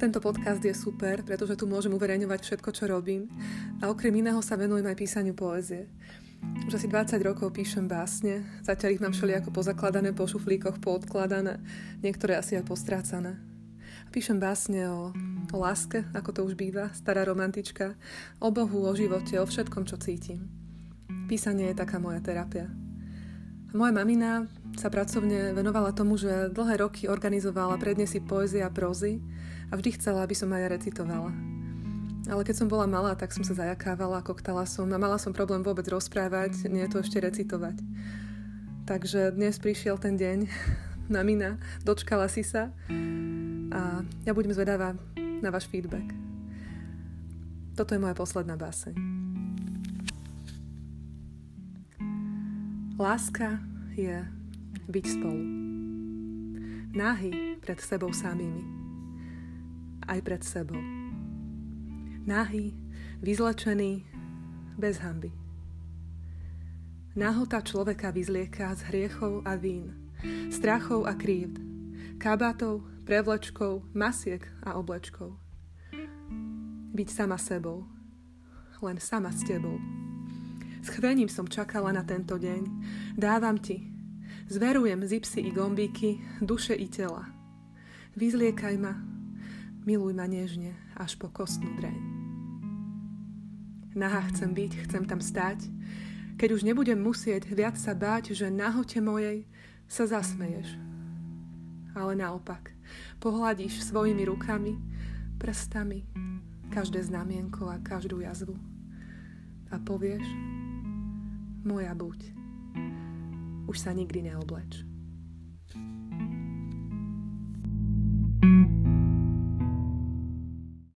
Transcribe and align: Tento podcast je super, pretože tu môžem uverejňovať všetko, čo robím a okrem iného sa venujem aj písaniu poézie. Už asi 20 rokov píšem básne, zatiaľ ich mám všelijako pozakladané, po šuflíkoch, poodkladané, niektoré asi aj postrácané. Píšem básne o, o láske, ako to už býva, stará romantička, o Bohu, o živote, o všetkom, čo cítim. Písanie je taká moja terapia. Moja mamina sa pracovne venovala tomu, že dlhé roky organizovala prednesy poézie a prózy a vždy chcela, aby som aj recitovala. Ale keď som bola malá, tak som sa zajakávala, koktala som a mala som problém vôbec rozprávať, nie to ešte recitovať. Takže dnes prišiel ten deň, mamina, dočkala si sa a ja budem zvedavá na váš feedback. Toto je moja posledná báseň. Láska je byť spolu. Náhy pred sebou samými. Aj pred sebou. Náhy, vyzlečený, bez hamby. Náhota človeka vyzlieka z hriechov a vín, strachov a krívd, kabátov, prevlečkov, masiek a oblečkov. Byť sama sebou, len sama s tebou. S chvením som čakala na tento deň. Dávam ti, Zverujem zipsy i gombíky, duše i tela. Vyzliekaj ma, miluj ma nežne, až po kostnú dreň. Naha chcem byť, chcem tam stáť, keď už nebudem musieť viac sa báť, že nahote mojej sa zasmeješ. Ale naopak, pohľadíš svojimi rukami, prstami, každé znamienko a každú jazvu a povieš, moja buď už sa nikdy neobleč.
Tento 0.00 0.16
podcast 0.16 0.64
je 0.64 0.72
super, 0.72 1.20
pretože 1.20 1.60
tu 1.60 1.68
môžem 1.68 1.92
uverejňovať 1.92 2.40
všetko, 2.40 2.72
čo 2.72 2.88
robím 2.88 3.28
a 3.84 3.92
okrem 3.92 4.16
iného 4.16 4.40
sa 4.40 4.56
venujem 4.56 4.88
aj 4.88 4.96
písaniu 4.96 5.36
poézie. 5.36 5.92
Už 6.64 6.80
asi 6.80 6.88
20 6.88 7.20
rokov 7.20 7.52
píšem 7.52 7.84
básne, 7.84 8.40
zatiaľ 8.64 8.96
ich 8.96 9.02
mám 9.04 9.12
všelijako 9.12 9.52
pozakladané, 9.52 10.16
po 10.16 10.24
šuflíkoch, 10.24 10.80
poodkladané, 10.80 11.60
niektoré 12.00 12.40
asi 12.40 12.56
aj 12.56 12.64
postrácané. 12.64 13.44
Píšem 14.08 14.40
básne 14.40 14.88
o, 14.88 15.12
o 15.52 15.56
láske, 15.60 16.08
ako 16.16 16.30
to 16.32 16.40
už 16.48 16.56
býva, 16.56 16.88
stará 16.96 17.20
romantička, 17.28 17.92
o 18.40 18.48
Bohu, 18.48 18.88
o 18.88 18.92
živote, 18.96 19.36
o 19.36 19.44
všetkom, 19.44 19.84
čo 19.84 20.00
cítim. 20.00 20.48
Písanie 21.28 21.76
je 21.76 21.76
taká 21.76 22.00
moja 22.00 22.24
terapia. 22.24 22.72
Moja 23.70 23.94
mamina 23.94 24.50
sa 24.74 24.90
pracovne 24.90 25.54
venovala 25.54 25.94
tomu, 25.94 26.18
že 26.18 26.50
dlhé 26.50 26.82
roky 26.82 27.06
organizovala 27.06 27.78
prednesy 27.78 28.18
poézie 28.18 28.66
a 28.66 28.70
prózy 28.70 29.22
a 29.70 29.78
vždy 29.78 29.94
chcela, 29.94 30.26
aby 30.26 30.34
som 30.34 30.50
aj 30.50 30.74
recitovala. 30.74 31.30
Ale 32.26 32.42
keď 32.42 32.54
som 32.58 32.66
bola 32.66 32.90
malá, 32.90 33.14
tak 33.14 33.30
som 33.30 33.46
sa 33.46 33.54
zajakávala, 33.54 34.26
koktala 34.26 34.66
som 34.66 34.90
a 34.90 34.98
mala 34.98 35.22
som 35.22 35.30
problém 35.30 35.62
vôbec 35.62 35.86
rozprávať, 35.86 36.66
nie 36.66 36.82
to 36.90 36.98
ešte 36.98 37.22
recitovať. 37.22 37.78
Takže 38.90 39.38
dnes 39.38 39.54
prišiel 39.62 40.02
ten 40.02 40.18
deň, 40.18 40.50
mamina, 41.14 41.62
dočkala 41.86 42.26
si 42.26 42.42
sa 42.42 42.74
a 43.70 44.02
ja 44.26 44.32
budem 44.34 44.50
zvedavá 44.50 44.98
na 45.14 45.48
váš 45.54 45.70
feedback. 45.70 46.10
Toto 47.78 47.94
je 47.94 48.02
moja 48.02 48.18
posledná 48.18 48.58
báseň. 48.58 48.98
Láska 53.00 53.56
je 53.96 54.12
byť 54.92 55.04
spolu. 55.08 55.40
Náhy 56.92 57.56
pred 57.64 57.80
sebou 57.80 58.12
samými. 58.12 58.60
Aj 60.04 60.20
pred 60.20 60.44
sebou. 60.44 60.76
Náhy, 62.28 62.76
vyzlečený, 63.24 64.04
bez 64.76 65.00
hamby. 65.00 65.32
Náhota 67.16 67.64
človeka 67.64 68.12
vyzlieka 68.12 68.76
z 68.76 68.92
hriechov 68.92 69.48
a 69.48 69.56
vín, 69.56 69.96
strachov 70.52 71.08
a 71.08 71.16
krívd, 71.16 71.56
kabátov, 72.20 72.84
prevlečkov, 73.08 73.80
masiek 73.96 74.44
a 74.60 74.76
oblečkov. 74.76 75.40
Byť 76.92 77.08
sama 77.08 77.40
sebou, 77.40 77.88
len 78.84 79.00
sama 79.00 79.32
s 79.32 79.40
tebou. 79.48 79.80
S 80.80 80.88
chvením 80.96 81.28
som 81.28 81.44
čakala 81.44 81.92
na 81.92 82.00
tento 82.00 82.40
deň. 82.40 82.79
Dávam 83.20 83.60
ti, 83.60 83.84
Zverujem 84.48 85.04
zipsy 85.04 85.44
i 85.44 85.52
gombíky, 85.52 86.24
duše 86.40 86.72
i 86.72 86.88
tela. 86.88 87.28
Vyzliekaj 88.16 88.80
ma, 88.80 88.96
miluj 89.84 90.16
ma 90.16 90.24
nežne, 90.24 90.72
až 90.96 91.20
po 91.20 91.28
kostnú 91.28 91.68
dreň. 91.76 92.00
Naha 93.92 94.24
chcem 94.32 94.56
byť, 94.56 94.72
chcem 94.88 95.04
tam 95.04 95.20
stáť, 95.20 95.68
keď 96.40 96.48
už 96.56 96.64
nebudem 96.64 96.96
musieť 96.96 97.44
viac 97.52 97.76
sa 97.76 97.92
báť, 97.92 98.32
že 98.32 98.48
nahote 98.48 99.04
mojej 99.04 99.44
sa 99.84 100.08
zasmeješ. 100.08 100.80
Ale 101.92 102.16
naopak, 102.16 102.72
pohľadíš 103.20 103.84
svojimi 103.84 104.24
rukami, 104.24 104.80
prstami, 105.36 106.08
každé 106.72 107.04
znamienko 107.04 107.68
a 107.68 107.84
každú 107.84 108.24
jazvu 108.24 108.56
a 109.68 109.76
povieš, 109.76 110.24
moja 111.68 111.92
buď 111.92 112.40
už 113.70 113.86
sa 113.86 113.94
nikdy 113.94 114.26
neobleč. 114.26 114.89